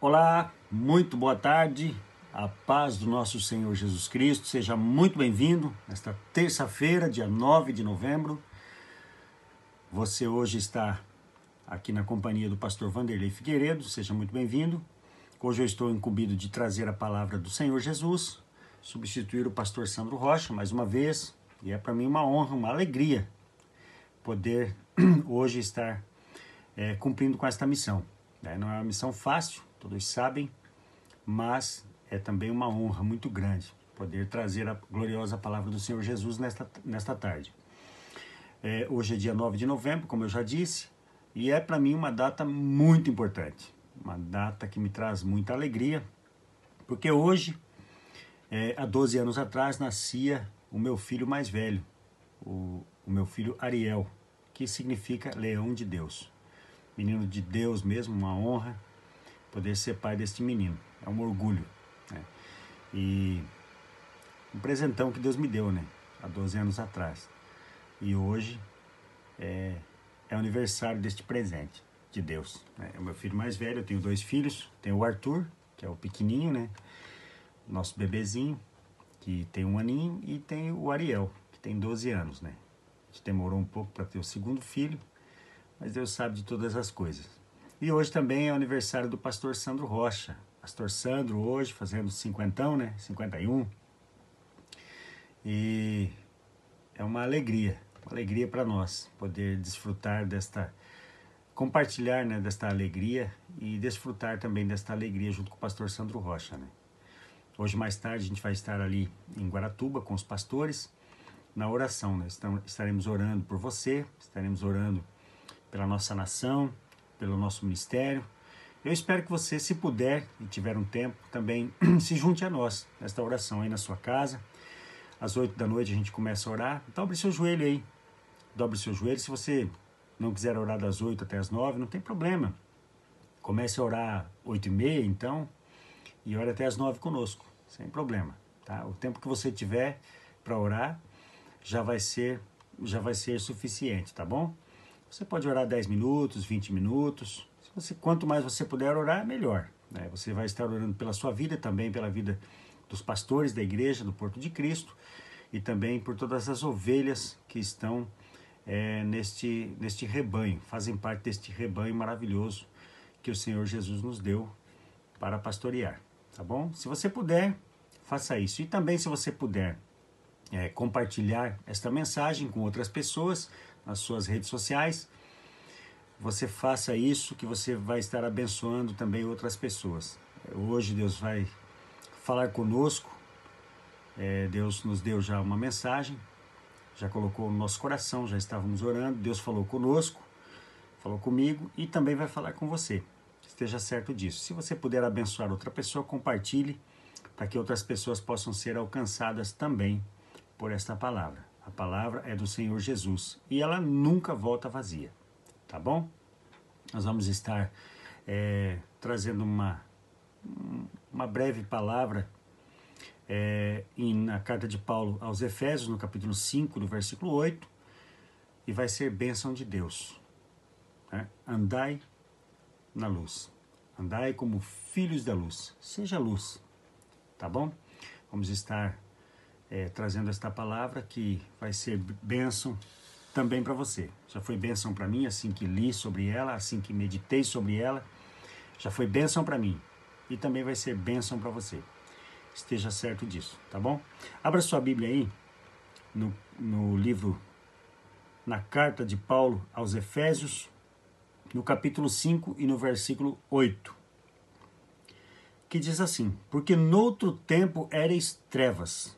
[0.00, 1.92] Olá, muito boa tarde.
[2.32, 4.46] A paz do nosso Senhor Jesus Cristo.
[4.46, 8.40] Seja muito bem-vindo nesta terça-feira, dia 9 de novembro.
[9.90, 11.00] Você hoje está
[11.66, 13.82] aqui na companhia do pastor Vanderlei Figueiredo.
[13.82, 14.80] Seja muito bem-vindo.
[15.40, 18.40] Hoje eu estou incumbido de trazer a palavra do Senhor Jesus,
[18.80, 21.36] substituir o pastor Sandro Rocha mais uma vez.
[21.60, 23.28] E é para mim uma honra, uma alegria
[24.22, 24.76] poder
[25.26, 26.04] hoje estar
[26.76, 28.04] é, cumprindo com esta missão.
[28.40, 28.56] Né?
[28.56, 30.50] Não é uma missão fácil, todos sabem,
[31.24, 36.38] mas é também uma honra muito grande poder trazer a gloriosa palavra do Senhor Jesus
[36.38, 37.52] nesta, nesta tarde.
[38.62, 40.88] É, hoje é dia 9 de novembro, como eu já disse,
[41.34, 46.02] e é para mim uma data muito importante, uma data que me traz muita alegria,
[46.86, 47.58] porque hoje,
[48.50, 51.84] é, há 12 anos atrás, nascia o meu filho mais velho,
[52.40, 54.08] o, o meu filho Ariel,
[54.54, 56.32] que significa leão de Deus.
[56.96, 58.80] Menino de Deus mesmo, uma honra
[59.52, 60.78] poder ser pai deste menino.
[61.04, 61.64] É um orgulho.
[62.10, 62.24] Né?
[62.92, 63.42] E
[64.54, 65.84] um presentão que Deus me deu, né?
[66.22, 67.28] Há 12 anos atrás.
[68.00, 68.58] E hoje
[69.38, 69.74] é,
[70.28, 72.64] é aniversário deste presente de Deus.
[72.76, 72.90] Né?
[72.94, 74.70] É o meu filho mais velho, eu tenho dois filhos.
[74.82, 76.70] Tenho o Arthur, que é o pequenininho, né?
[77.66, 78.58] Nosso bebezinho,
[79.20, 80.20] que tem um aninho.
[80.24, 82.54] E tem o Ariel, que tem 12 anos, né?
[83.18, 84.98] gente demorou um pouco para ter o segundo filho,
[85.78, 87.28] mas Deus sabe de todas as coisas.
[87.80, 90.36] E hoje também é aniversário do pastor Sandro Rocha.
[90.60, 92.92] Pastor Sandro hoje fazendo cinquentão, né?
[92.98, 93.64] 51.
[95.46, 96.10] E
[96.96, 100.74] é uma alegria, uma alegria para nós poder desfrutar desta
[101.54, 106.56] compartilhar, né, desta alegria e desfrutar também desta alegria junto com o pastor Sandro Rocha,
[106.56, 106.66] né?
[107.56, 110.92] Hoje mais tarde a gente vai estar ali em Guaratuba com os pastores
[111.54, 112.16] na oração.
[112.16, 112.26] Né?
[112.66, 115.04] Estaremos orando por você, estaremos orando
[115.70, 116.72] pela nossa nação,
[117.18, 118.24] pelo nosso ministério.
[118.84, 122.86] Eu espero que você, se puder e tiver um tempo, também se junte a nós
[123.00, 124.40] nesta oração aí na sua casa.
[125.20, 126.82] Às oito da noite a gente começa a orar.
[126.94, 127.82] Dobre seu joelho aí.
[128.54, 129.18] Dobre seu joelho.
[129.18, 129.68] Se você
[130.18, 132.54] não quiser orar das oito até as nove, não tem problema.
[133.42, 135.48] Comece a orar oito e meia, então,
[136.24, 138.36] e ore até as nove conosco, sem problema.
[138.64, 138.84] Tá?
[138.86, 139.98] O tempo que você tiver
[140.44, 141.00] para orar,
[141.62, 142.40] já vai ser
[142.84, 144.54] já vai ser suficiente, tá bom?
[145.10, 147.48] Você pode orar 10 minutos, 20 minutos.
[147.74, 149.70] Você, quanto mais você puder orar, melhor.
[149.90, 150.06] Né?
[150.10, 152.38] Você vai estar orando pela sua vida, também pela vida
[152.88, 154.94] dos pastores da igreja do Porto de Cristo
[155.52, 158.06] e também por todas as ovelhas que estão
[158.66, 162.66] é, neste, neste rebanho, fazem parte deste rebanho maravilhoso
[163.22, 164.48] que o Senhor Jesus nos deu
[165.18, 166.00] para pastorear,
[166.36, 166.72] tá bom?
[166.74, 167.56] Se você puder,
[168.04, 168.60] faça isso.
[168.60, 169.78] E também, se você puder,
[170.52, 173.50] é, compartilhar esta mensagem com outras pessoas
[173.84, 175.08] nas suas redes sociais,
[176.20, 180.18] você faça isso que você vai estar abençoando também outras pessoas.
[180.54, 181.46] Hoje Deus vai
[182.24, 183.10] falar conosco,
[184.16, 186.18] é, Deus nos deu já uma mensagem,
[186.96, 190.20] já colocou no nosso coração, já estávamos orando, Deus falou conosco,
[191.00, 193.02] falou comigo e também vai falar com você.
[193.46, 194.40] Esteja certo disso.
[194.40, 196.78] Se você puder abençoar outra pessoa, compartilhe
[197.36, 200.04] para que outras pessoas possam ser alcançadas também
[200.58, 201.47] por esta palavra.
[201.68, 205.12] A palavra é do Senhor Jesus e ela nunca volta vazia,
[205.66, 206.08] tá bom?
[206.94, 207.70] Nós vamos estar
[208.26, 209.82] é, trazendo uma,
[211.12, 212.26] uma breve palavra
[213.28, 217.68] é, em, na carta de Paulo aos Efésios, no capítulo 5, no versículo 8,
[218.66, 220.18] e vai ser bênção de Deus.
[221.12, 221.28] Né?
[221.46, 222.00] Andai
[222.94, 223.52] na luz.
[223.98, 225.76] Andai como filhos da luz.
[225.82, 226.64] Seja luz,
[227.36, 227.70] tá bom?
[228.30, 228.98] Vamos estar
[229.70, 232.78] é, trazendo esta palavra que vai ser bênção
[233.34, 234.10] também para você.
[234.28, 238.04] Já foi bênção para mim assim que li sobre ela, assim que meditei sobre ela.
[238.78, 239.80] Já foi bênção para mim
[240.30, 241.80] e também vai ser bênção para você.
[242.54, 244.00] Esteja certo disso, tá bom?
[244.42, 245.28] Abra sua Bíblia aí
[246.14, 247.40] no, no livro,
[248.44, 250.68] na carta de Paulo aos Efésios,
[251.54, 253.98] no capítulo 5 e no versículo 8
[255.68, 259.16] que diz assim: Porque noutro tempo erais trevas,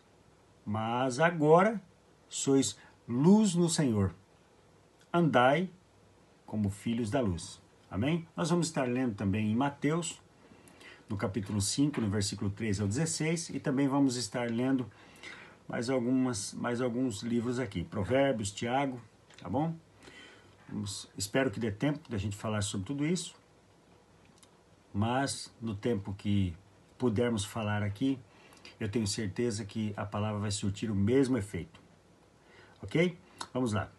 [0.70, 1.82] mas agora
[2.28, 2.78] sois
[3.08, 4.14] luz no Senhor.
[5.12, 5.68] Andai
[6.46, 7.60] como filhos da luz.
[7.90, 8.24] Amém?
[8.36, 10.22] Nós vamos estar lendo também em Mateus,
[11.08, 14.88] no capítulo 5, no versículo 13 ao 16, e também vamos estar lendo
[15.66, 17.82] mais, algumas, mais alguns livros aqui.
[17.82, 19.00] Provérbios, Tiago,
[19.42, 19.74] tá bom?
[20.68, 23.34] Vamos, espero que dê tempo da gente falar sobre tudo isso.
[24.94, 26.54] Mas no tempo que
[26.96, 28.20] pudermos falar aqui,
[28.80, 31.78] eu tenho certeza que a palavra vai surtir o mesmo efeito.
[32.82, 33.16] Ok?
[33.52, 33.90] Vamos lá.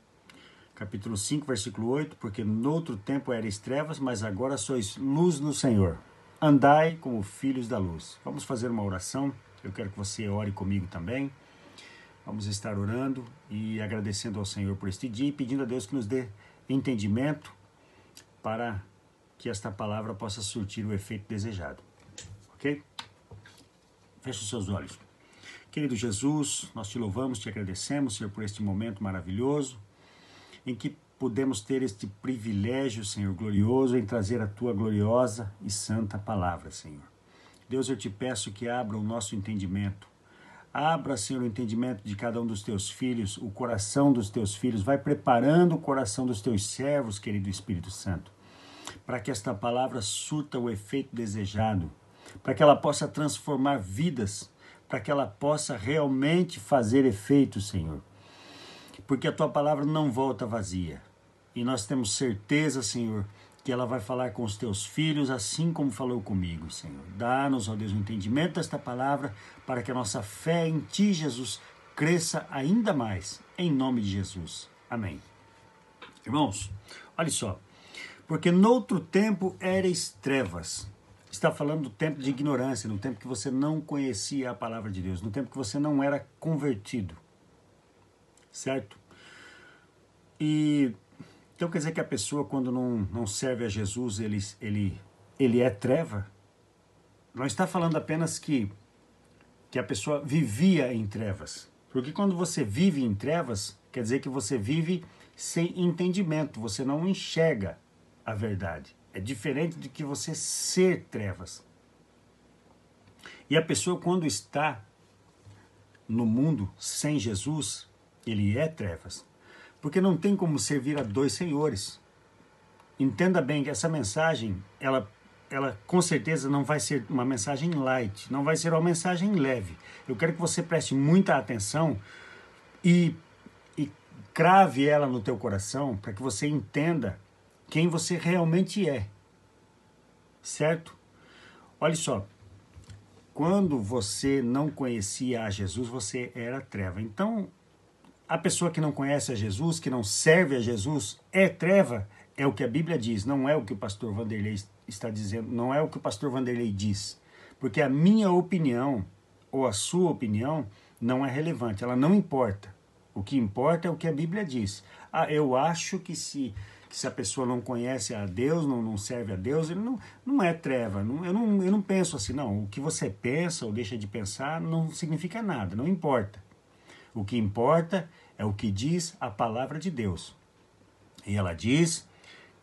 [0.73, 5.53] Capítulo 5, versículo 8: Porque no outro tempo erais trevas, mas agora sois luz no
[5.53, 5.97] Senhor.
[6.41, 8.19] andai como filhos da luz.
[8.25, 9.31] Vamos fazer uma oração.
[9.63, 11.31] Eu quero que você ore comigo também.
[12.25, 15.93] Vamos estar orando e agradecendo ao Senhor por este dia e pedindo a Deus que
[15.93, 16.27] nos dê
[16.67, 17.53] entendimento
[18.41, 18.83] para
[19.37, 21.83] que esta palavra possa surtir o efeito desejado.
[22.55, 22.83] Ok?
[24.21, 24.97] Feche os seus olhos.
[25.71, 29.79] Querido Jesus, nós te louvamos, te agradecemos, Senhor, por este momento maravilhoso
[30.65, 36.17] em que podemos ter este privilégio, Senhor, glorioso, em trazer a tua gloriosa e santa
[36.17, 37.03] palavra, Senhor.
[37.69, 40.07] Deus, eu te peço que abra o nosso entendimento.
[40.73, 44.81] Abra, Senhor, o entendimento de cada um dos teus filhos, o coração dos teus filhos.
[44.81, 48.31] Vai preparando o coração dos teus servos, querido Espírito Santo,
[49.05, 51.91] para que esta palavra surta o efeito desejado,
[52.41, 54.49] para que ela possa transformar vidas,
[54.87, 58.01] para que ela possa realmente fazer efeito, Senhor.
[59.07, 61.01] Porque a tua palavra não volta vazia.
[61.55, 63.25] E nós temos certeza, Senhor,
[63.63, 67.03] que ela vai falar com os teus filhos, assim como falou comigo, Senhor.
[67.15, 69.33] Dá-nos, ó Deus, o um entendimento desta palavra,
[69.65, 71.61] para que a nossa fé em Ti, Jesus,
[71.95, 74.69] cresça ainda mais, em nome de Jesus.
[74.89, 75.21] Amém.
[76.25, 76.71] Irmãos,
[77.17, 77.59] olha só,
[78.27, 80.89] porque noutro tempo eres trevas,
[81.31, 85.01] está falando do tempo de ignorância, no tempo que você não conhecia a palavra de
[85.01, 87.15] Deus, no tempo que você não era convertido.
[88.51, 88.99] Certo?
[90.39, 90.93] E
[91.55, 94.99] então quer dizer que a pessoa, quando não, não serve a Jesus, ele, ele,
[95.39, 96.25] ele é treva?
[97.35, 98.71] Não está falando apenas que,
[99.69, 101.71] que a pessoa vivia em trevas.
[101.91, 105.05] Porque quando você vive em trevas, quer dizer que você vive
[105.35, 107.77] sem entendimento, você não enxerga
[108.25, 108.95] a verdade.
[109.13, 111.63] É diferente de que você ser trevas.
[113.49, 114.81] E a pessoa, quando está
[116.07, 117.89] no mundo sem Jesus,
[118.25, 119.25] ele é trevas.
[119.81, 121.99] Porque não tem como servir a dois senhores.
[122.99, 125.09] Entenda bem que essa mensagem, ela,
[125.49, 129.75] ela com certeza não vai ser uma mensagem light, não vai ser uma mensagem leve.
[130.07, 131.99] Eu quero que você preste muita atenção
[132.83, 133.15] e,
[133.77, 133.91] e
[134.33, 137.19] crave ela no teu coração para que você entenda
[137.71, 139.07] quem você realmente é.
[140.43, 140.93] Certo?
[141.79, 142.27] Olha só,
[143.33, 147.01] quando você não conhecia a Jesus, você era treva.
[147.01, 147.47] Então,
[148.27, 152.45] a pessoa que não conhece a Jesus, que não serve a Jesus, é treva, é
[152.45, 155.73] o que a Bíblia diz, não é o que o pastor Vanderlei está dizendo, não
[155.73, 157.21] é o que o pastor Vanderlei diz.
[157.57, 159.05] Porque a minha opinião,
[159.49, 160.67] ou a sua opinião,
[160.99, 162.75] não é relevante, ela não importa.
[163.13, 164.83] O que importa é o que a Bíblia diz.
[165.11, 166.53] Ah, eu acho que se
[166.91, 169.97] que se a pessoa não conhece a Deus, não, não serve a Deus, ele não,
[170.25, 171.01] não é treva.
[171.01, 172.63] Não, eu, não, eu não penso assim, não.
[172.63, 176.43] O que você pensa ou deixa de pensar não significa nada, não importa.
[177.13, 180.35] O que importa é o que diz a palavra de Deus.
[181.25, 182.05] E ela diz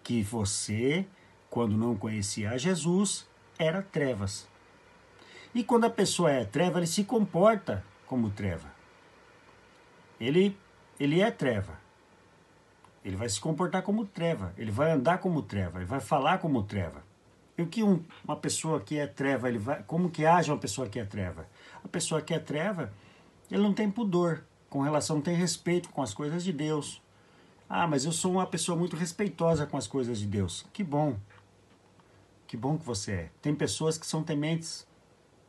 [0.03, 1.07] que você,
[1.49, 3.27] quando não conhecia Jesus,
[3.59, 4.47] era trevas.
[5.55, 8.71] E quando a pessoa é treva, ele se comporta como treva.
[10.21, 10.55] Ele,
[11.01, 11.88] ele é treva.
[13.09, 16.63] Ele vai se comportar como treva, ele vai andar como treva, ele vai falar como
[16.63, 17.03] treva.
[17.57, 20.59] E o que um, uma pessoa que é treva, ele vai, como que age uma
[20.59, 21.49] pessoa que é treva?
[21.83, 22.93] A pessoa que é treva,
[23.51, 27.03] ele não tem pudor com relação, não tem respeito com as coisas de Deus.
[27.67, 30.67] Ah, mas eu sou uma pessoa muito respeitosa com as coisas de Deus.
[30.71, 31.17] Que bom.
[32.47, 33.31] Que bom que você é.
[33.41, 34.87] Tem pessoas que são tementes,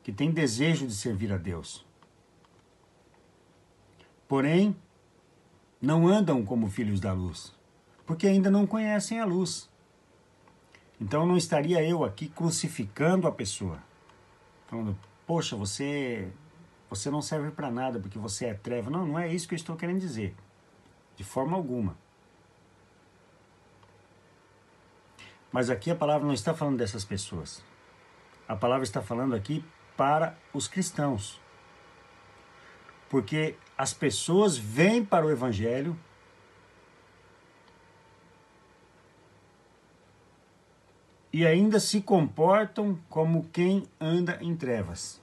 [0.01, 1.85] que têm desejo de servir a Deus.
[4.29, 4.73] Porém,
[5.81, 7.53] não andam como filhos da luz,
[8.05, 9.69] porque ainda não conhecem a luz.
[11.00, 13.81] Então não estaria eu aqui crucificando a pessoa,
[14.67, 16.31] falando, poxa, você
[16.89, 18.89] você não serve para nada porque você é treva.
[18.89, 20.36] Não, não é isso que eu estou querendo dizer.
[21.15, 21.95] De forma alguma.
[25.51, 27.63] Mas aqui a palavra não está falando dessas pessoas.
[28.48, 29.63] A palavra está falando aqui
[29.95, 31.39] para os cristãos.
[33.07, 35.98] Porque as pessoas vêm para o Evangelho
[41.31, 45.21] e ainda se comportam como quem anda em trevas.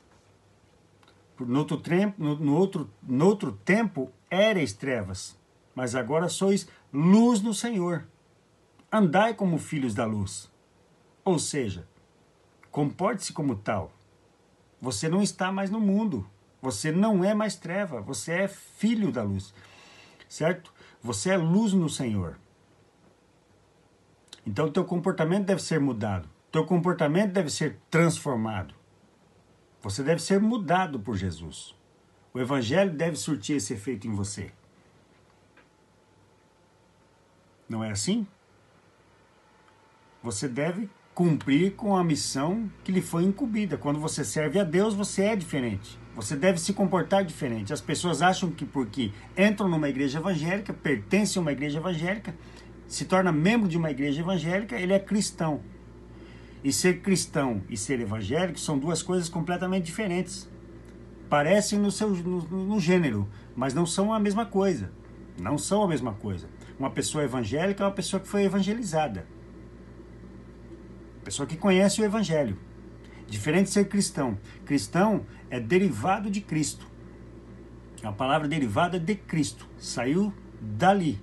[1.38, 5.38] No outro, tempo, no, outro, no outro tempo erais trevas,
[5.74, 8.06] mas agora sois luz no Senhor.
[8.90, 10.50] Andai como filhos da luz.
[11.22, 11.86] Ou seja,
[12.70, 13.92] comporte-se como tal.
[14.80, 16.26] Você não está mais no mundo.
[16.60, 19.54] Você não é mais treva, você é filho da luz.
[20.28, 20.72] Certo?
[21.02, 22.38] Você é luz no Senhor.
[24.46, 26.28] Então teu comportamento deve ser mudado.
[26.50, 28.74] Teu comportamento deve ser transformado.
[29.82, 31.74] Você deve ser mudado por Jesus.
[32.32, 34.52] O evangelho deve surtir esse efeito em você.
[37.68, 38.26] Não é assim?
[40.22, 43.76] Você deve cumprir com a missão que lhe foi incumbida.
[43.76, 45.98] Quando você serve a Deus, você é diferente.
[46.16, 47.74] Você deve se comportar diferente.
[47.74, 52.34] As pessoas acham que porque entram numa igreja evangélica, pertencem a uma igreja evangélica,
[52.88, 55.60] se torna membro de uma igreja evangélica, ele é cristão.
[56.64, 60.48] E ser cristão e ser evangélico são duas coisas completamente diferentes.
[61.28, 64.90] Parecem no seu no, no gênero, mas não são a mesma coisa.
[65.38, 66.48] Não são a mesma coisa.
[66.78, 69.26] Uma pessoa evangélica é uma pessoa que foi evangelizada.
[71.22, 72.56] Pessoa que conhece o evangelho.
[73.28, 74.38] Diferente de ser cristão.
[74.64, 76.86] Cristão é derivado de Cristo.
[78.02, 79.66] A palavra derivada é de Cristo.
[79.78, 81.20] Saiu dali.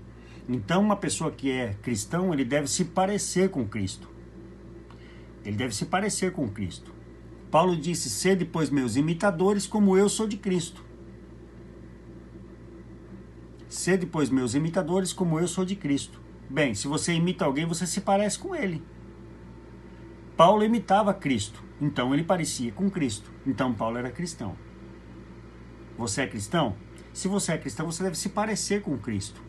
[0.48, 4.10] Então, uma pessoa que é cristão, ele deve se parecer com Cristo.
[5.46, 6.94] Ele deve se parecer com Cristo.
[7.50, 10.84] Paulo disse: Sede, pois, meus imitadores, como eu sou de Cristo.
[13.70, 16.20] Sede, pois, meus imitadores, como eu sou de Cristo.
[16.50, 18.84] Bem, se você imita alguém, você se parece com ele.
[20.36, 23.32] Paulo imitava Cristo, então ele parecia com Cristo.
[23.46, 24.56] Então Paulo era cristão.
[25.98, 26.76] Você é cristão?
[27.14, 29.42] Se você é cristão, você deve se parecer com Cristo.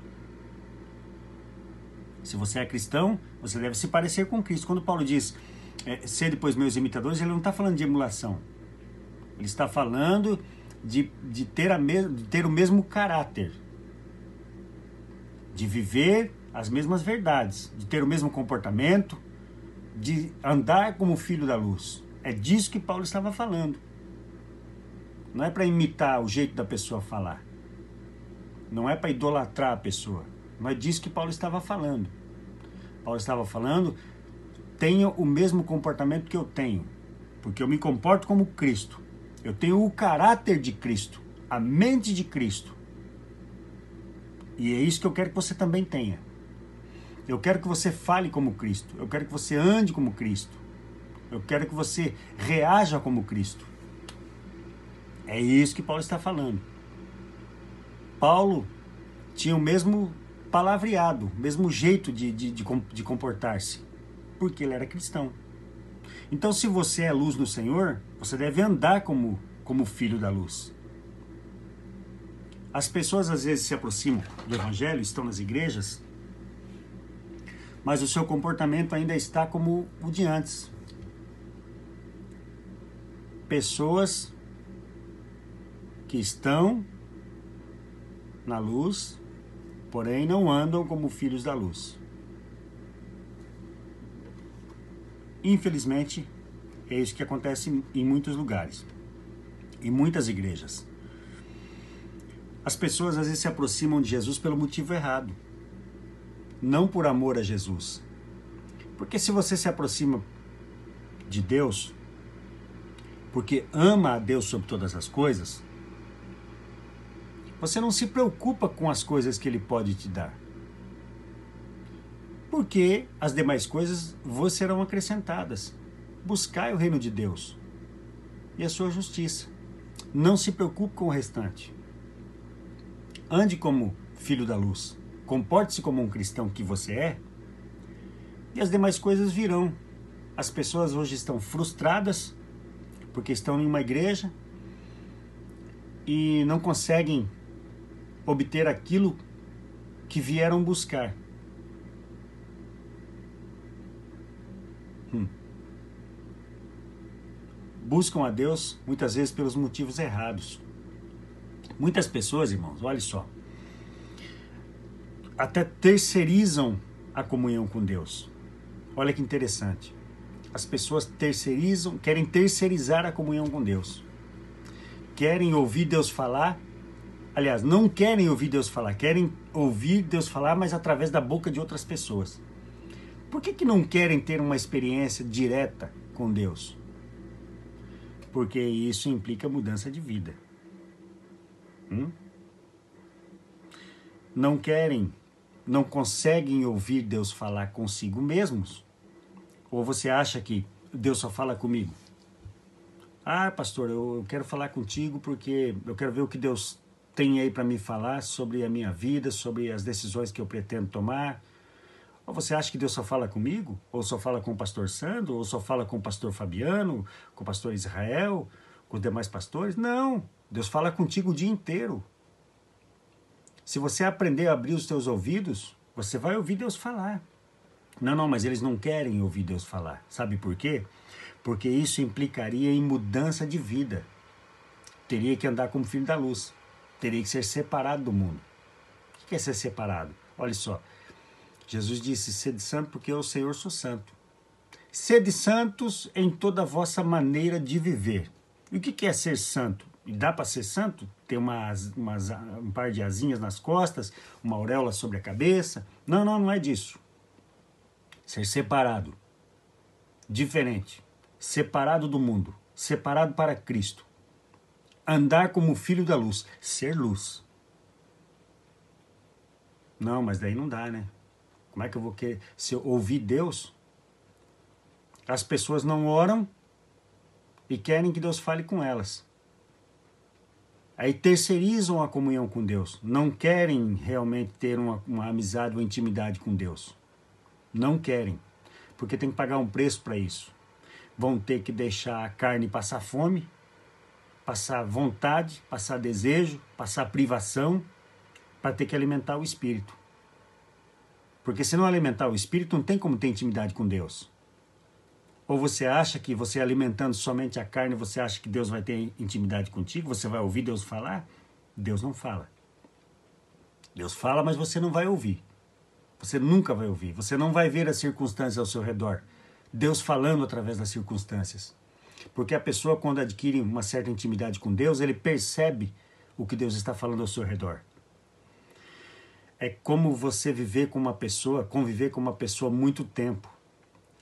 [2.23, 4.67] Se você é cristão, você deve se parecer com Cristo.
[4.67, 5.35] Quando Paulo diz,
[5.87, 8.39] é, ser depois meus imitadores, ele não está falando de emulação.
[9.37, 10.39] Ele está falando
[10.83, 13.53] de, de, ter a me, de ter o mesmo caráter.
[15.55, 17.73] De viver as mesmas verdades.
[17.77, 19.19] De ter o mesmo comportamento,
[19.95, 22.03] de andar como filho da luz.
[22.23, 23.79] É disso que Paulo estava falando.
[25.33, 27.43] Não é para imitar o jeito da pessoa falar.
[28.71, 30.25] Não é para idolatrar a pessoa.
[30.59, 32.09] Não é disso que Paulo estava falando.
[33.05, 33.95] Paulo estava falando:
[34.79, 36.85] tenha o mesmo comportamento que eu tenho,
[37.43, 39.01] porque eu me comporto como Cristo.
[39.43, 41.21] Eu tenho o caráter de Cristo,
[41.51, 42.75] a mente de Cristo.
[44.57, 46.19] E é isso que eu quero que você também tenha.
[47.27, 48.95] Eu quero que você fale como Cristo.
[48.99, 50.57] Eu quero que você ande como Cristo.
[51.31, 53.67] Eu quero que você reaja como Cristo.
[55.27, 56.61] É isso que Paulo está falando.
[58.21, 58.67] Paulo
[59.35, 60.13] tinha o mesmo
[60.51, 63.81] palavreado, o mesmo jeito de, de, de, de comportar-se,
[64.39, 65.33] porque ele era cristão.
[66.31, 70.73] Então, se você é luz no Senhor, você deve andar como, como filho da luz.
[72.73, 76.03] As pessoas às vezes se aproximam do Evangelho, estão nas igrejas,
[77.85, 80.71] mas o seu comportamento ainda está como o de antes.
[83.47, 84.33] Pessoas
[86.09, 86.85] que estão
[88.47, 89.21] na luz,
[89.91, 91.99] porém não andam como filhos da luz.
[95.43, 96.27] Infelizmente,
[96.89, 98.85] é isso que acontece em muitos lugares,
[99.83, 100.87] em muitas igrejas.
[102.65, 105.35] As pessoas às vezes se aproximam de Jesus pelo motivo errado
[106.65, 108.03] não por amor a Jesus.
[108.97, 110.23] Porque se você se aproxima
[111.29, 111.95] de Deus,
[113.33, 115.63] porque ama a Deus sobre todas as coisas,
[117.61, 120.35] você não se preocupa com as coisas que Ele pode te dar.
[122.51, 125.75] Porque as demais coisas vos serão acrescentadas.
[126.25, 127.59] Buscai o reino de Deus
[128.57, 129.49] e a sua justiça.
[130.13, 131.75] Não se preocupe com o restante.
[133.31, 134.97] Ande como filho da luz.
[135.27, 137.19] Comporte-se como um cristão que você é,
[138.55, 139.73] e as demais coisas virão.
[140.37, 142.35] As pessoas hoje estão frustradas
[143.13, 144.31] porque estão em uma igreja
[146.07, 147.29] e não conseguem
[148.27, 149.17] obter aquilo
[150.09, 151.15] que vieram buscar.
[155.13, 155.27] Hum.
[157.85, 160.61] Buscam a Deus muitas vezes pelos motivos errados.
[161.79, 163.27] Muitas pessoas, irmãos, olha só,
[165.37, 166.81] até terceirizam
[167.15, 168.31] a comunhão com Deus.
[168.97, 169.95] Olha que interessante.
[170.53, 174.05] As pessoas terceirizam, querem terceirizar a comunhão com Deus.
[175.17, 176.59] Querem ouvir Deus falar.
[177.35, 181.59] Aliás, não querem ouvir Deus falar, querem ouvir Deus falar, mas através da boca de
[181.59, 182.41] outras pessoas.
[183.29, 186.77] Por que, que não querem ter uma experiência direta com Deus?
[188.33, 190.35] Porque isso implica mudança de vida.
[191.91, 192.13] Hum?
[194.33, 195.13] Não querem
[195.67, 198.85] não conseguem ouvir Deus falar consigo mesmos?
[199.71, 201.93] Ou você acha que Deus só fala comigo?
[203.25, 206.79] Ah, pastor, eu quero falar contigo porque eu quero ver o que Deus
[207.15, 210.89] tem aí para me falar sobre a minha vida, sobre as decisões que eu pretendo
[210.89, 211.43] tomar.
[212.27, 213.79] Ou você acha que Deus só fala comigo?
[213.93, 215.35] Ou só fala com o pastor Sandro?
[215.35, 217.07] Ou só fala com o pastor Fabiano?
[217.35, 218.49] Com o pastor Israel?
[218.89, 219.77] Com os demais pastores?
[219.77, 220.23] Não!
[220.51, 222.03] Deus fala contigo o dia inteiro.
[223.65, 227.23] Se você aprender a abrir os teus ouvidos, você vai ouvir Deus falar.
[228.01, 230.05] Não, não, mas eles não querem ouvir Deus falar.
[230.09, 230.85] Sabe por quê?
[231.43, 234.05] Porque isso implicaria em mudança de vida.
[235.09, 236.53] Teria que andar como filho da luz.
[237.01, 238.41] Teria que ser separado do mundo.
[239.23, 240.15] O que é ser separado?
[240.37, 240.83] Olha só.
[241.67, 244.13] Jesus disse: Sede santo, porque eu, Senhor, sou santo.
[244.91, 248.31] Sede santos em toda a vossa maneira de viver.
[248.71, 249.87] E o que é ser santo?
[250.07, 251.09] E dá para ser santo?
[251.35, 255.85] Ter umas, umas, um par de asinhas nas costas, uma auréola sobre a cabeça?
[256.07, 256.97] Não, não, não é disso.
[258.25, 259.13] Ser separado.
[260.31, 261.03] Diferente.
[261.37, 262.55] Separado do mundo.
[262.73, 264.07] Separado para Cristo.
[265.05, 266.47] Andar como filho da luz.
[266.61, 267.45] Ser luz.
[269.99, 271.05] Não, mas daí não dá, né?
[271.73, 272.41] Como é que eu vou querer?
[272.57, 273.75] Se eu ouvir Deus,
[275.27, 276.49] as pessoas não oram
[277.69, 279.24] e querem que Deus fale com elas.
[280.97, 283.01] Aí terceirizam a comunhão com Deus.
[283.03, 286.97] Não querem realmente ter uma, uma amizade ou intimidade com Deus.
[287.73, 288.39] Não querem.
[288.97, 290.53] Porque tem que pagar um preço para isso.
[291.19, 293.49] Vão ter que deixar a carne passar fome,
[294.47, 297.83] passar vontade, passar desejo, passar privação,
[298.63, 299.95] para ter que alimentar o espírito.
[301.43, 304.31] Porque se não alimentar o espírito, não tem como ter intimidade com Deus.
[305.47, 309.13] Ou você acha que você alimentando somente a carne, você acha que Deus vai ter
[309.19, 310.09] intimidade contigo?
[310.15, 311.27] Você vai ouvir Deus falar?
[311.77, 312.51] Deus não fala.
[313.95, 315.43] Deus fala, mas você não vai ouvir.
[316.19, 317.13] Você nunca vai ouvir.
[317.13, 319.23] Você não vai ver as circunstâncias ao seu redor.
[319.73, 321.75] Deus falando através das circunstâncias.
[322.35, 325.93] Porque a pessoa, quando adquire uma certa intimidade com Deus, ele percebe
[326.39, 327.81] o que Deus está falando ao seu redor
[329.65, 333.49] é como você viver com uma pessoa, conviver com uma pessoa muito tempo.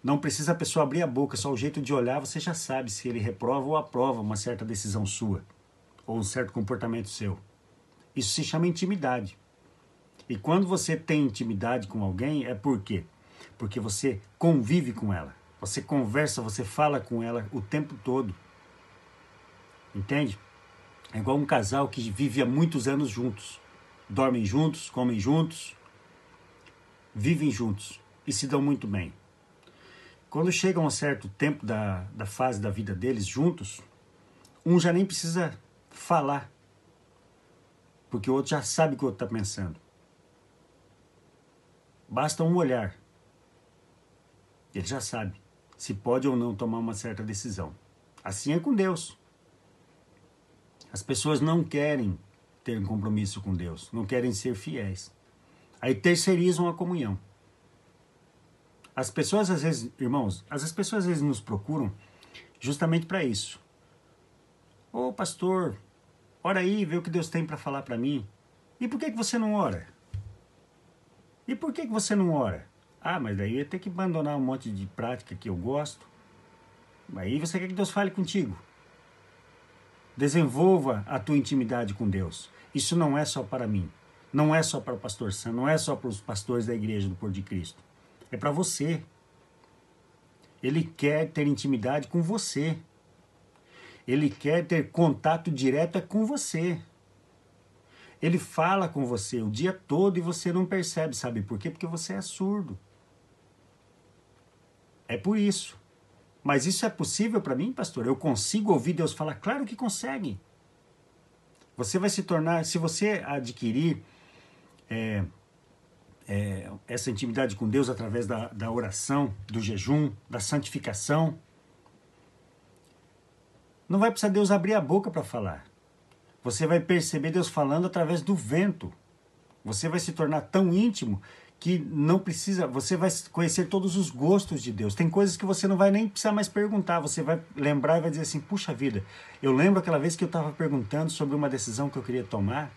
[0.02, 2.90] Não precisa a pessoa abrir a boca, só o jeito de olhar você já sabe
[2.90, 5.44] se ele reprova ou aprova uma certa decisão sua,
[6.06, 7.38] ou um certo comportamento seu.
[8.14, 9.38] Isso se chama intimidade.
[10.28, 13.04] E quando você tem intimidade com alguém, é por quê?
[13.56, 15.34] Porque você convive com ela.
[15.60, 18.34] Você conversa, você fala com ela o tempo todo.
[19.94, 20.38] Entende?
[21.12, 23.60] É igual um casal que vive há muitos anos juntos
[24.12, 25.74] dormem juntos, comem juntos,
[27.14, 29.10] vivem juntos e se dão muito bem.
[30.32, 33.82] Quando chegam um certo tempo da, da fase da vida deles juntos,
[34.64, 35.58] um já nem precisa
[35.90, 36.50] falar,
[38.08, 39.78] porque o outro já sabe o que o outro está pensando.
[42.08, 42.96] Basta um olhar.
[44.74, 45.38] Ele já sabe
[45.76, 47.74] se pode ou não tomar uma certa decisão.
[48.24, 49.18] Assim é com Deus.
[50.90, 52.18] As pessoas não querem
[52.64, 55.12] ter um compromisso com Deus, não querem ser fiéis.
[55.78, 57.20] Aí terceirizam a comunhão.
[58.94, 61.92] As pessoas às vezes, irmãos, as pessoas às vezes nos procuram
[62.60, 63.60] justamente para isso.
[64.92, 65.78] Ô oh, pastor,
[66.44, 68.26] ora aí, vê o que Deus tem para falar para mim.
[68.78, 69.88] E por que, que você não ora?
[71.48, 72.66] E por que, que você não ora?
[73.00, 76.06] Ah, mas daí eu ia ter que abandonar um monte de prática que eu gosto.
[77.16, 78.56] Aí você quer que Deus fale contigo.
[80.16, 82.50] Desenvolva a tua intimidade com Deus.
[82.74, 83.90] Isso não é só para mim.
[84.32, 87.08] Não é só para o pastor Sam, não é só para os pastores da igreja
[87.08, 87.82] do Pôr de Cristo.
[88.32, 89.02] É para você.
[90.62, 92.78] Ele quer ter intimidade com você.
[94.08, 96.80] Ele quer ter contato direto com você.
[98.20, 101.70] Ele fala com você o dia todo e você não percebe, sabe por quê?
[101.70, 102.78] Porque você é surdo.
[105.06, 105.78] É por isso.
[106.42, 108.06] Mas isso é possível para mim, pastor?
[108.06, 109.34] Eu consigo ouvir Deus falar?
[109.34, 110.40] Claro que consegue.
[111.76, 114.02] Você vai se tornar, se você adquirir
[114.88, 115.24] é,
[116.32, 121.38] é, essa intimidade com Deus através da, da oração, do jejum, da santificação,
[123.86, 125.66] não vai precisar Deus abrir a boca para falar.
[126.42, 128.90] Você vai perceber Deus falando através do vento.
[129.62, 131.20] Você vai se tornar tão íntimo
[131.60, 134.94] que não precisa, você vai conhecer todos os gostos de Deus.
[134.94, 138.10] Tem coisas que você não vai nem precisar mais perguntar, você vai lembrar e vai
[138.10, 139.04] dizer assim: puxa vida,
[139.42, 142.72] eu lembro aquela vez que eu estava perguntando sobre uma decisão que eu queria tomar.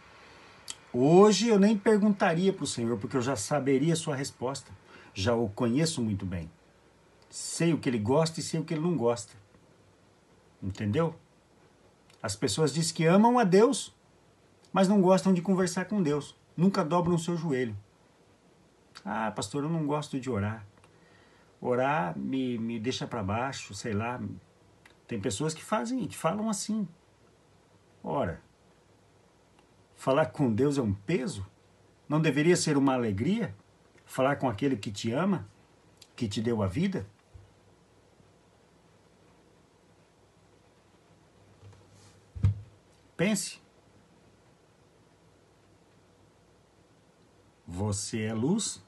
[0.97, 4.71] Hoje eu nem perguntaria para o Senhor, porque eu já saberia a sua resposta.
[5.13, 6.49] Já o conheço muito bem.
[7.29, 9.33] Sei o que ele gosta e sei o que ele não gosta.
[10.63, 11.13] Entendeu?
[12.23, 13.93] As pessoas dizem que amam a Deus,
[14.71, 16.33] mas não gostam de conversar com Deus.
[16.55, 17.75] Nunca dobram o seu joelho.
[19.03, 20.65] Ah, pastor, eu não gosto de orar.
[21.59, 24.21] Orar me, me deixa para baixo, sei lá.
[25.05, 26.87] Tem pessoas que fazem, que falam assim.
[28.01, 28.41] Ora,
[30.05, 31.43] falar com Deus é um peso?
[32.07, 33.55] Não deveria ser uma alegria?
[34.05, 35.49] Falar com aquele que te ama,
[36.15, 37.07] que te deu a vida?
[43.17, 43.59] Pense.
[47.67, 48.85] Você é luz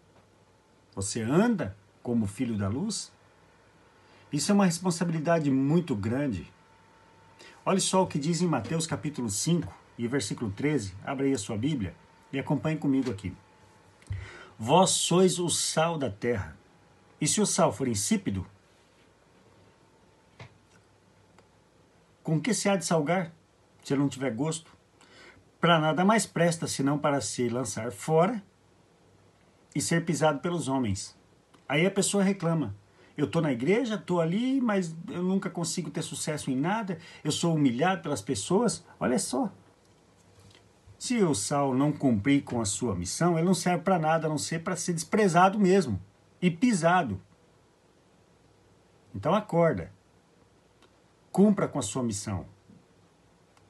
[0.93, 3.11] você anda como filho da luz?
[4.31, 6.51] Isso é uma responsabilidade muito grande.
[7.65, 10.93] Olhe só o que diz em Mateus capítulo 5 e versículo 13.
[11.03, 11.95] Abra aí a sua Bíblia
[12.31, 13.35] e acompanhe comigo aqui.
[14.57, 16.57] Vós sois o sal da terra.
[17.19, 18.45] E se o sal for insípido,
[22.23, 23.31] com que se há de salgar,
[23.83, 24.75] se ele não tiver gosto?
[25.59, 28.43] Para nada mais presta senão para se lançar fora
[29.73, 31.17] e ser pisado pelos homens.
[31.67, 32.75] Aí a pessoa reclama.
[33.15, 37.31] Eu estou na igreja, estou ali, mas eu nunca consigo ter sucesso em nada, eu
[37.31, 38.85] sou humilhado pelas pessoas.
[38.99, 39.51] Olha só.
[40.97, 44.29] Se o sal não cumprir com a sua missão, ele não serve para nada, a
[44.29, 46.01] não ser para ser desprezado mesmo
[46.41, 47.21] e pisado.
[49.13, 49.91] Então acorda.
[51.31, 52.45] Cumpra com a sua missão.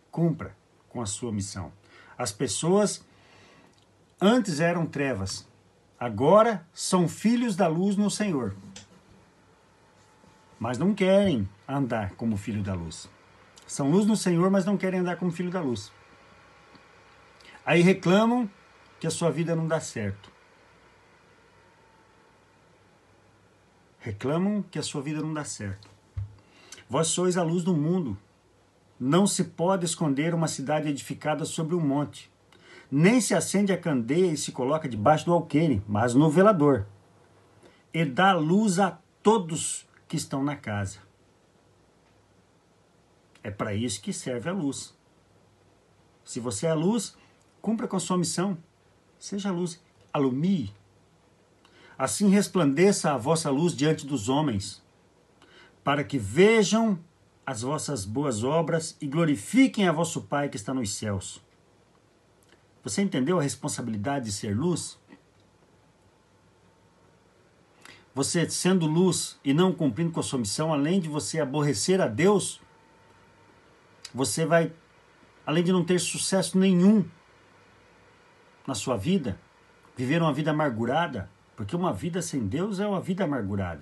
[0.09, 0.55] Cumpra
[0.89, 1.71] com a sua missão.
[2.17, 3.05] As pessoas
[4.19, 5.47] antes eram trevas,
[5.99, 8.55] agora são filhos da luz no Senhor.
[10.57, 13.07] Mas não querem andar como filho da luz.
[13.67, 15.91] São luz no Senhor, mas não querem andar como filho da luz.
[17.67, 18.49] Aí reclamam
[18.97, 20.31] que a sua vida não dá certo.
[23.99, 25.89] Reclamam que a sua vida não dá certo.
[26.89, 28.17] Vós sois a luz do mundo.
[28.97, 32.31] Não se pode esconder uma cidade edificada sobre um monte.
[32.89, 36.85] Nem se acende a candeia e se coloca debaixo do alqueire, mas no velador.
[37.93, 40.99] E dá luz a todos que estão na casa.
[43.43, 44.97] É para isso que serve a luz.
[46.23, 47.17] Se você é a luz,
[47.67, 48.57] cumpra com a sua missão.
[49.19, 49.77] Seja luz,
[50.13, 50.73] alumie.
[51.97, 54.81] Assim resplandeça a vossa luz diante dos homens,
[55.83, 56.97] para que vejam
[57.45, 61.43] as vossas boas obras e glorifiquem a vosso Pai que está nos céus.
[62.85, 64.97] Você entendeu a responsabilidade de ser luz?
[68.15, 72.07] Você sendo luz e não cumprindo com a sua missão, além de você aborrecer a
[72.07, 72.61] Deus,
[74.13, 74.71] você vai,
[75.45, 77.03] além de não ter sucesso nenhum
[78.67, 79.39] na sua vida,
[79.95, 83.81] viver uma vida amargurada, porque uma vida sem Deus é uma vida amargurada.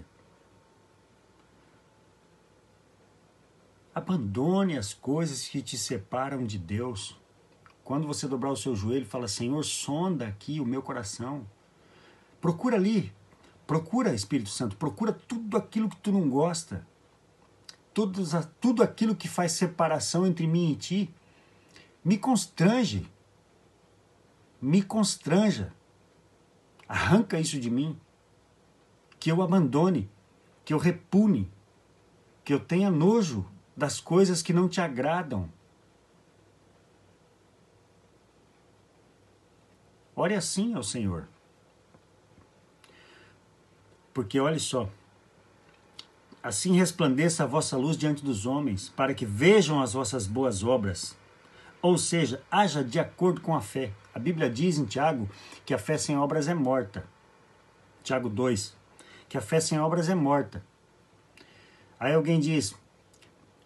[3.94, 7.20] Abandone as coisas que te separam de Deus.
[7.84, 11.46] Quando você dobrar o seu joelho, fala: Senhor, sonda aqui o meu coração.
[12.40, 13.12] Procura ali,
[13.66, 16.86] procura Espírito Santo, procura tudo aquilo que tu não gosta,
[17.94, 18.22] tudo,
[18.62, 21.14] tudo aquilo que faz separação entre mim e ti.
[22.04, 23.10] Me constrange,
[24.66, 25.72] me constranja.
[26.90, 28.00] Arranca isso de mim.
[29.20, 30.10] Que eu abandone,
[30.64, 31.52] que eu repune,
[32.44, 33.46] que eu tenha nojo
[33.78, 35.48] das coisas que não te agradam.
[40.16, 41.28] Ore assim ao Senhor.
[44.14, 44.90] Porque olhe só,
[46.42, 51.16] assim resplandeça a vossa luz diante dos homens, para que vejam as vossas boas obras.
[51.82, 53.94] Ou seja, haja de acordo com a fé.
[54.16, 55.30] A Bíblia diz em Tiago
[55.66, 57.06] que a fé sem obras é morta.
[58.02, 58.74] Tiago 2,
[59.28, 60.64] que a fé sem obras é morta.
[62.00, 62.74] Aí alguém diz: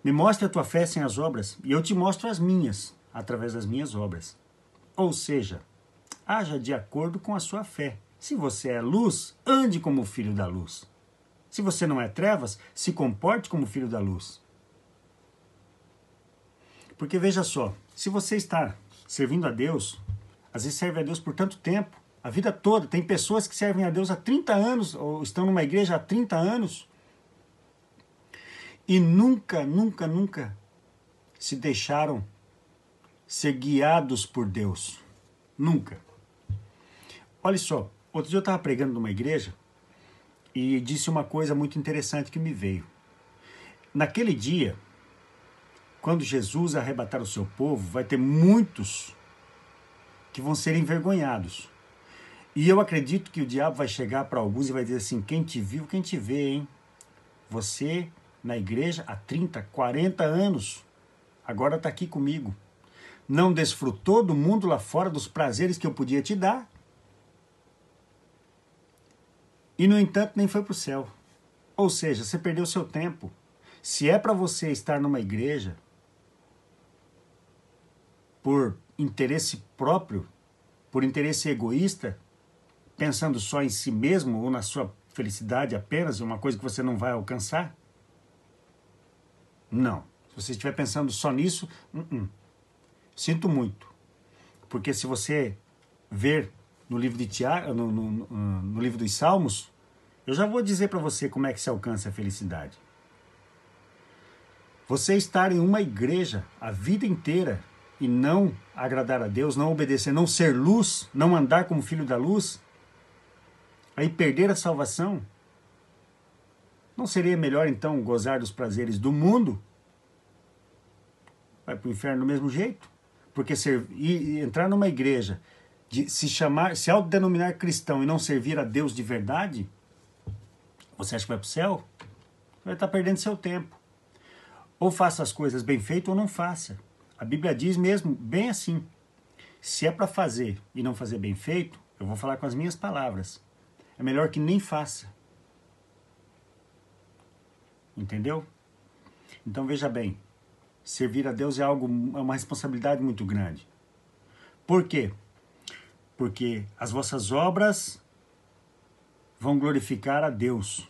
[0.03, 3.53] Me mostre a tua fé sem as obras, e eu te mostro as minhas, através
[3.53, 4.35] das minhas obras.
[4.95, 5.61] Ou seja,
[6.25, 7.99] haja de acordo com a sua fé.
[8.17, 10.89] Se você é luz, ande como filho da luz.
[11.47, 14.41] Se você não é trevas, se comporte como filho da luz.
[16.97, 18.75] Porque veja só, se você está
[19.07, 20.01] servindo a Deus,
[20.53, 22.87] às vezes serve a Deus por tanto tempo, a vida toda.
[22.87, 26.35] Tem pessoas que servem a Deus há 30 anos, ou estão numa igreja há 30
[26.35, 26.87] anos,
[28.87, 30.57] e nunca, nunca, nunca
[31.37, 32.25] se deixaram
[33.27, 34.99] ser guiados por Deus.
[35.57, 35.99] Nunca.
[37.43, 39.53] Olha só, outro dia eu estava pregando numa igreja
[40.53, 42.83] e disse uma coisa muito interessante que me veio.
[43.93, 44.75] Naquele dia,
[46.01, 49.15] quando Jesus arrebatar o seu povo, vai ter muitos
[50.31, 51.69] que vão ser envergonhados.
[52.55, 55.43] E eu acredito que o diabo vai chegar para alguns e vai dizer assim: quem
[55.43, 56.67] te viu, quem te vê, hein?
[57.49, 58.09] Você
[58.43, 60.83] na igreja há 30, 40 anos,
[61.45, 62.55] agora está aqui comigo.
[63.27, 66.67] Não desfrutou do mundo lá fora dos prazeres que eu podia te dar.
[69.77, 71.07] E no entanto, nem foi para o céu.
[71.77, 73.31] Ou seja, você perdeu seu tempo.
[73.81, 75.77] Se é para você estar numa igreja
[78.41, 80.27] por interesse próprio,
[80.91, 82.19] por interesse egoísta,
[82.97, 86.97] pensando só em si mesmo ou na sua felicidade apenas, uma coisa que você não
[86.97, 87.75] vai alcançar?
[89.71, 90.03] Não.
[90.29, 92.29] Se você estiver pensando só nisso, uh -uh.
[93.15, 93.87] sinto muito.
[94.67, 95.57] Porque se você
[96.11, 96.51] ver
[96.89, 98.27] no livro de Tiago, no, no,
[98.61, 99.71] no livro dos Salmos,
[100.27, 102.77] Eu já vou dizer para você como é que se alcança a felicidade.
[104.87, 107.63] Você estar em uma igreja a vida inteira
[107.99, 112.15] e não agradar a Deus, não obedecer, não ser luz, não andar como filho da
[112.15, 112.61] luz,
[113.95, 115.21] aí perder a salvação,
[116.95, 119.61] não seria melhor então gozar dos prazeres do mundo?
[121.65, 122.89] Vai para o inferno do mesmo jeito?
[123.33, 125.39] Porque ser, e, entrar numa igreja,
[125.89, 129.69] de se chamar, se autodenominar cristão e não servir a Deus de verdade,
[130.97, 131.87] você acha que vai para o céu?
[132.65, 133.77] Vai estar perdendo seu tempo.
[134.77, 136.77] Ou faça as coisas bem feitas ou não faça.
[137.19, 138.87] A Bíblia diz mesmo bem assim:
[139.59, 142.77] se é para fazer e não fazer bem feito, eu vou falar com as minhas
[142.77, 143.43] palavras.
[143.97, 145.13] É melhor que nem faça.
[147.97, 148.45] Entendeu?
[149.45, 150.17] Então veja bem,
[150.81, 153.67] servir a Deus é algo é uma responsabilidade muito grande.
[154.65, 155.11] Por quê?
[156.15, 158.01] Porque as vossas obras
[159.37, 160.87] vão glorificar a Deus,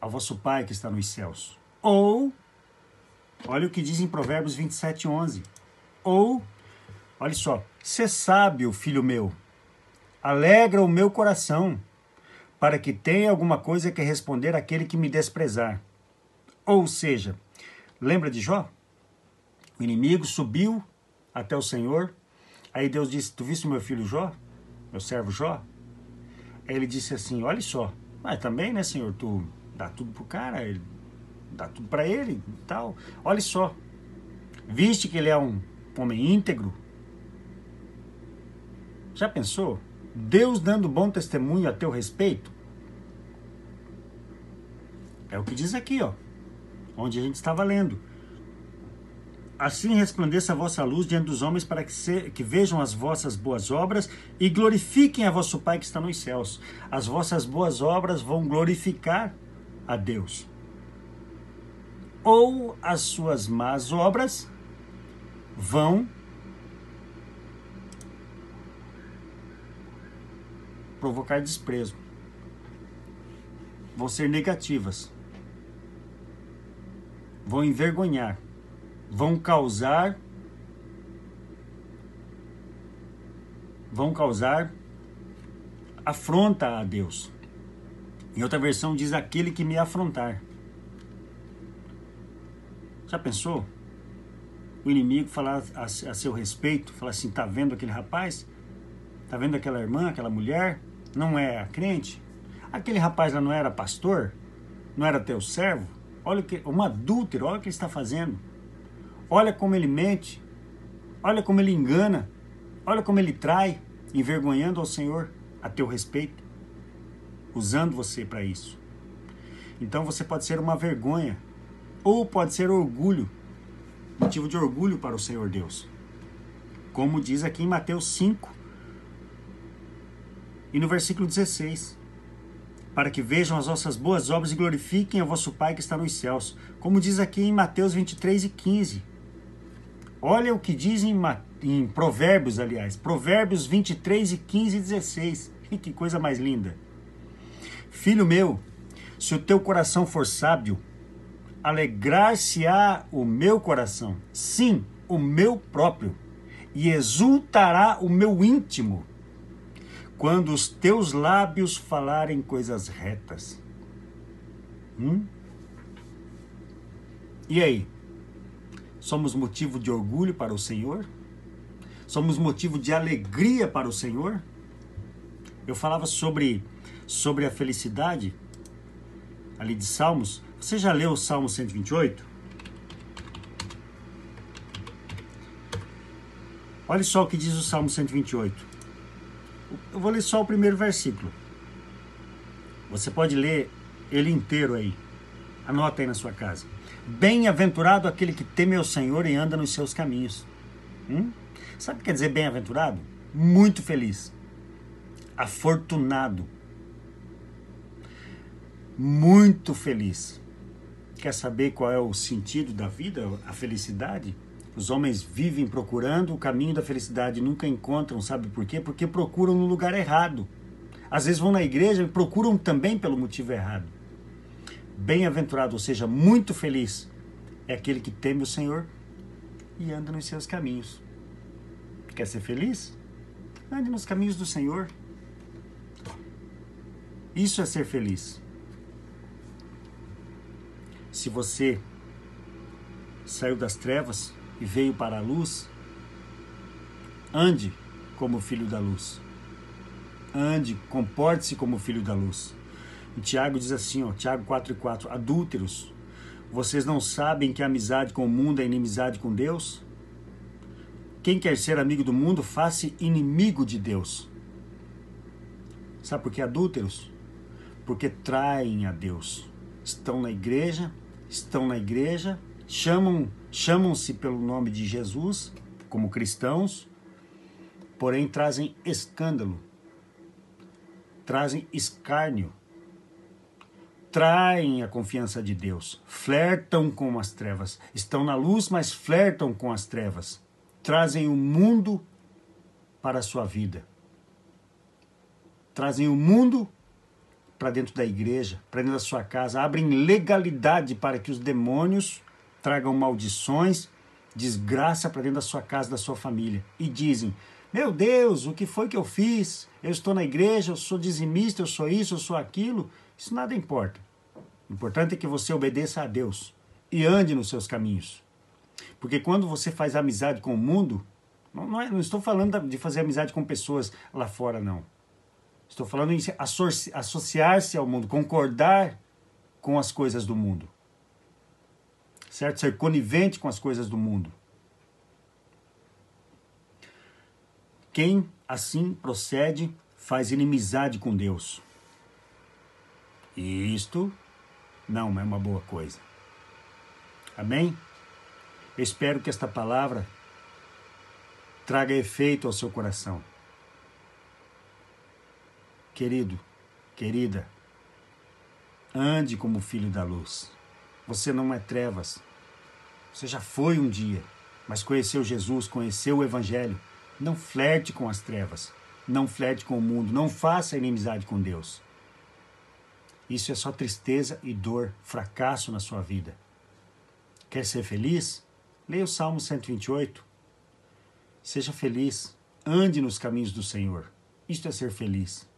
[0.00, 1.56] ao vosso Pai que está nos céus.
[1.80, 2.32] Ou
[3.46, 5.42] Olha o que diz em Provérbios 27, 11.
[6.04, 6.40] Ou,
[7.18, 9.32] olha só, ser sábio, filho meu,
[10.22, 11.78] alegra o meu coração,
[12.60, 15.80] para que tenha alguma coisa que responder àquele que me desprezar.
[16.64, 17.34] Ou seja,
[18.00, 18.70] lembra de Jó?
[19.78, 20.82] O inimigo subiu
[21.34, 22.14] até o Senhor,
[22.72, 24.30] aí Deus disse: Tu viste meu filho Jó?
[24.92, 25.60] Meu servo Jó?
[26.68, 30.62] Aí ele disse assim: Olha só, mas também, né, Senhor, tu dá tudo pro cara,
[30.62, 30.80] ele
[31.52, 32.96] dá tudo para ele e tal.
[33.24, 33.74] Olha só,
[34.68, 35.60] viste que ele é um
[35.96, 36.72] homem íntegro?
[39.14, 39.78] Já pensou?
[40.14, 42.50] Deus dando bom testemunho a teu respeito?
[45.30, 46.12] É o que diz aqui, ó,
[46.96, 47.98] onde a gente estava lendo.
[49.58, 53.36] Assim resplandeça a vossa luz diante dos homens, para que, se, que vejam as vossas
[53.36, 54.10] boas obras
[54.40, 56.60] e glorifiquem a vosso Pai que está nos céus.
[56.90, 59.32] As vossas boas obras vão glorificar
[59.86, 60.51] a Deus
[62.24, 64.48] ou as suas más obras
[65.56, 66.08] vão
[71.00, 71.96] provocar desprezo,
[73.96, 75.12] vão ser negativas,
[77.44, 78.38] vão envergonhar,
[79.10, 80.16] vão causar
[83.92, 84.72] vão causar
[86.04, 87.30] afronta a Deus.
[88.34, 90.42] Em outra versão diz aquele que me afrontar.
[93.12, 93.66] Já pensou?
[94.86, 98.48] O inimigo falar a, seu respeito, falar assim: tá vendo aquele rapaz?
[99.28, 100.80] Tá vendo aquela irmã, aquela mulher?
[101.14, 102.22] Não é crente?
[102.72, 104.32] Aquele rapaz lá não era pastor?
[104.96, 105.86] Não era teu servo?
[106.24, 108.38] Olha que um adúltero, olha o que ele está fazendo.
[109.28, 110.42] Olha como ele mente.
[111.22, 112.30] Olha como ele engana.
[112.86, 113.78] Olha como ele trai,
[114.14, 116.42] envergonhando ao Senhor a teu respeito,
[117.54, 118.78] usando você para isso.
[119.78, 121.36] Então você pode ser uma vergonha
[122.04, 123.28] ou pode ser orgulho,
[124.18, 125.88] motivo de orgulho para o Senhor Deus.
[126.92, 128.50] Como diz aqui em Mateus 5
[130.72, 131.98] e no versículo 16:
[132.94, 136.12] Para que vejam as vossas boas obras e glorifiquem a vosso Pai que está nos
[136.12, 136.56] céus.
[136.80, 139.02] Como diz aqui em Mateus 23 e 15.
[140.20, 141.20] Olha o que diz em,
[141.62, 145.52] em Provérbios, aliás, Provérbios 23 e 15 e 16.
[145.70, 146.76] E que coisa mais linda.
[147.90, 148.58] Filho meu,
[149.18, 150.78] se o teu coração for sábio,
[151.62, 156.14] alegrar-se-á o meu coração, sim, o meu próprio,
[156.74, 159.04] e exultará o meu íntimo,
[160.18, 163.60] quando os teus lábios falarem coisas retas.
[164.98, 165.24] Hum?
[167.48, 167.86] E aí?
[169.00, 171.04] Somos motivo de orgulho para o Senhor?
[172.06, 174.40] Somos motivo de alegria para o Senhor?
[175.66, 176.62] Eu falava sobre,
[177.06, 178.34] sobre a felicidade
[179.58, 182.24] ali de Salmos, você já leu o Salmo 128?
[186.86, 188.54] Olha só o que diz o Salmo 128.
[189.92, 191.32] Eu vou ler só o primeiro versículo.
[192.90, 193.68] Você pode ler
[194.10, 194.94] ele inteiro aí.
[195.66, 196.64] Anota aí na sua casa.
[197.06, 200.46] Bem-aventurado aquele que teme ao Senhor e anda nos seus caminhos.
[201.10, 201.32] Hum?
[201.76, 203.00] Sabe o que quer dizer bem-aventurado?
[203.34, 204.32] Muito feliz.
[205.36, 206.46] Afortunado.
[208.96, 210.41] Muito feliz.
[211.22, 214.34] Quer saber qual é o sentido da vida, a felicidade?
[214.74, 218.80] Os homens vivem procurando o caminho da felicidade, nunca encontram, sabe por quê?
[218.80, 220.48] Porque procuram no lugar errado.
[221.08, 223.84] Às vezes vão na igreja e procuram também pelo motivo errado.
[224.98, 227.08] Bem-aventurado, ou seja, muito feliz,
[227.68, 228.84] é aquele que teme o Senhor
[229.78, 231.00] e anda nos seus caminhos.
[232.16, 232.98] Quer ser feliz?
[233.70, 234.88] Ande nos caminhos do Senhor.
[237.32, 238.41] Isso é ser feliz.
[241.12, 241.78] Se você
[243.26, 245.68] saiu das trevas e veio para a luz,
[247.32, 247.72] ande
[248.16, 249.20] como filho da luz.
[250.34, 252.54] Ande, comporte-se como filho da luz.
[253.16, 255.92] E Tiago diz assim, ó, Tiago 4 e 4, adúlteros,
[256.50, 259.82] vocês não sabem que a amizade com o mundo é inimizade com Deus?
[261.22, 264.28] Quem quer ser amigo do mundo, faça inimigo de Deus.
[266.02, 267.10] Sabe por que adúlteros?
[267.84, 269.48] Porque traem a Deus.
[269.84, 270.90] Estão na igreja,
[271.32, 275.50] estão na igreja, chamam, chamam-se pelo nome de Jesus
[275.88, 276.86] como cristãos,
[277.98, 279.58] porém trazem escândalo,
[281.24, 282.52] trazem escárnio,
[284.10, 289.72] traem a confiança de Deus, flertam com as trevas, estão na luz, mas flertam com
[289.72, 290.38] as trevas,
[290.82, 292.04] trazem o mundo
[293.00, 293.86] para a sua vida,
[295.72, 296.68] trazem o mundo
[297.62, 302.20] para dentro da igreja, para dentro da sua casa, abrem legalidade para que os demônios
[302.60, 303.88] tragam maldições,
[304.34, 307.32] desgraça para dentro da sua casa, da sua família, e dizem:
[307.72, 309.68] Meu Deus, o que foi que eu fiz?
[309.80, 312.90] Eu estou na igreja, eu sou dizimista, eu sou isso, eu sou aquilo.
[313.16, 314.00] Isso nada importa.
[314.68, 316.52] O importante é que você obedeça a Deus
[316.90, 318.24] e ande nos seus caminhos.
[318.98, 321.06] Porque quando você faz amizade com o mundo,
[321.54, 324.82] não, não, é, não estou falando de fazer amizade com pessoas lá fora, não.
[325.72, 326.18] Estou falando em
[326.92, 328.98] associar-se ao mundo, concordar
[329.58, 330.68] com as coisas do mundo.
[332.28, 332.60] Certo?
[332.60, 334.30] Ser conivente com as coisas do mundo.
[337.90, 341.62] Quem assim procede faz inimizade com Deus.
[343.34, 344.12] E isto
[344.86, 345.98] não é uma boa coisa.
[347.34, 347.74] Amém?
[348.76, 350.06] Eu espero que esta palavra
[351.64, 353.31] traga efeito ao seu coração.
[355.94, 356.40] Querido,
[356.96, 357.46] querida,
[358.94, 360.50] ande como filho da luz.
[361.06, 362.18] Você não é trevas.
[363.12, 364.22] Você já foi um dia,
[364.66, 366.80] mas conheceu Jesus, conheceu o Evangelho.
[367.20, 368.72] Não flerte com as trevas.
[369.06, 370.14] Não flerte com o mundo.
[370.14, 371.82] Não faça inimizade com Deus.
[373.28, 376.34] Isso é só tristeza e dor, fracasso na sua vida.
[377.50, 378.42] Quer ser feliz?
[378.88, 380.24] Leia o Salmo 128.
[381.42, 382.34] Seja feliz.
[382.64, 384.10] Ande nos caminhos do Senhor.
[384.48, 385.51] Isto é ser feliz.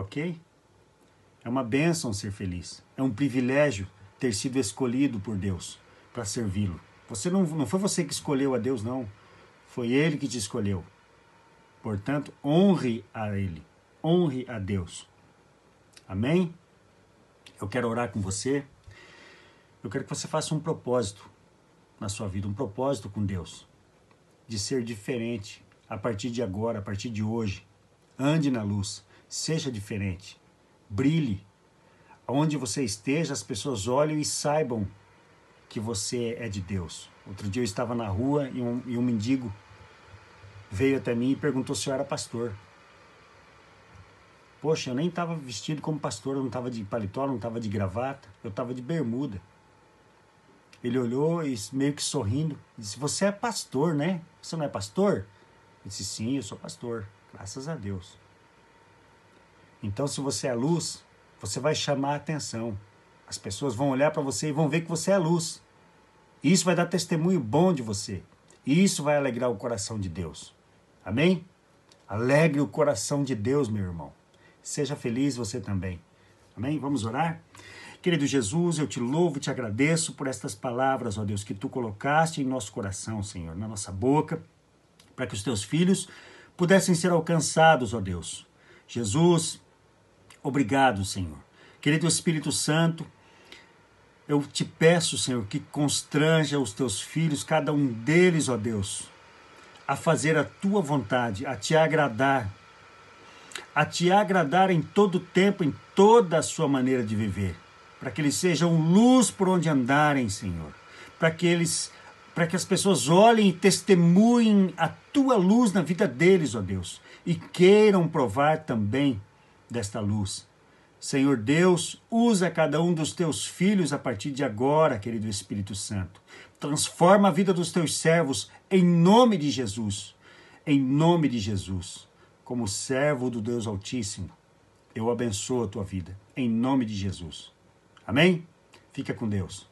[0.00, 0.40] Ok?
[1.44, 2.82] É uma bênção ser feliz.
[2.96, 3.86] É um privilégio
[4.18, 5.78] ter sido escolhido por Deus
[6.12, 6.80] para servi-lo.
[7.06, 9.06] Você não, não foi você que escolheu a Deus, não.
[9.66, 10.82] Foi Ele que te escolheu.
[11.82, 13.62] Portanto, honre a Ele.
[14.02, 15.06] Honre a Deus.
[16.08, 16.54] Amém?
[17.60, 18.64] Eu quero orar com você.
[19.84, 21.28] Eu quero que você faça um propósito
[22.00, 23.68] na sua vida, um propósito com Deus,
[24.48, 27.66] de ser diferente a partir de agora, a partir de hoje.
[28.18, 30.38] Ande na luz, seja diferente,
[30.88, 31.46] brilhe.
[32.26, 34.86] Onde você esteja, as pessoas olhem e saibam
[35.68, 37.08] que você é de Deus.
[37.24, 39.52] Outro dia eu estava na rua e um, e um mendigo
[40.68, 42.52] veio até mim e perguntou se eu era pastor.
[44.60, 47.68] Poxa, eu nem estava vestido como pastor, eu não estava de paletó, não estava de
[47.68, 49.40] gravata, eu estava de bermuda.
[50.82, 54.22] Ele olhou e meio que sorrindo, disse: Você é pastor, né?
[54.42, 55.26] Você não é pastor?
[55.84, 58.18] Eu disse: Sim, eu sou pastor, graças a Deus.
[59.82, 61.04] Então, se você é luz,
[61.40, 62.78] você vai chamar a atenção.
[63.26, 65.62] As pessoas vão olhar para você e vão ver que você é luz.
[66.42, 68.22] E isso vai dar testemunho bom de você.
[68.66, 70.54] E isso vai alegrar o coração de Deus.
[71.04, 71.44] Amém?
[72.08, 74.12] Alegre o coração de Deus, meu irmão.
[74.62, 76.00] Seja feliz você também.
[76.56, 76.78] Amém?
[76.78, 77.40] Vamos orar?
[78.02, 81.68] Querido Jesus, eu te louvo e te agradeço por estas palavras, ó Deus, que tu
[81.68, 84.42] colocaste em nosso coração, Senhor, na nossa boca,
[85.14, 86.08] para que os teus filhos
[86.56, 88.46] pudessem ser alcançados, ó Deus.
[88.88, 89.60] Jesus,
[90.42, 91.38] obrigado, Senhor.
[91.80, 93.06] Querido Espírito Santo,
[94.28, 99.04] eu te peço, Senhor, que constranja os teus filhos, cada um deles, ó Deus,
[99.88, 102.48] a fazer a tua vontade, a te agradar,
[103.74, 107.56] a te agradar em todo o tempo, em toda a sua maneira de viver,
[107.98, 110.72] para que eles sejam luz por onde andarem, Senhor,
[111.18, 111.90] para que eles
[112.32, 117.00] para que as pessoas olhem e testemunhem a tua luz na vida deles, ó Deus,
[117.26, 119.20] e queiram provar também
[119.70, 120.48] desta luz.
[120.98, 126.20] Senhor Deus, usa cada um dos teus filhos a partir de agora, querido Espírito Santo.
[126.58, 130.14] Transforma a vida dos teus servos em nome de Jesus.
[130.66, 132.10] Em nome de Jesus
[132.50, 134.28] como servo do Deus Altíssimo,
[134.92, 137.52] eu abençoo a tua vida, em nome de Jesus.
[138.04, 138.44] Amém?
[138.92, 139.69] Fica com Deus.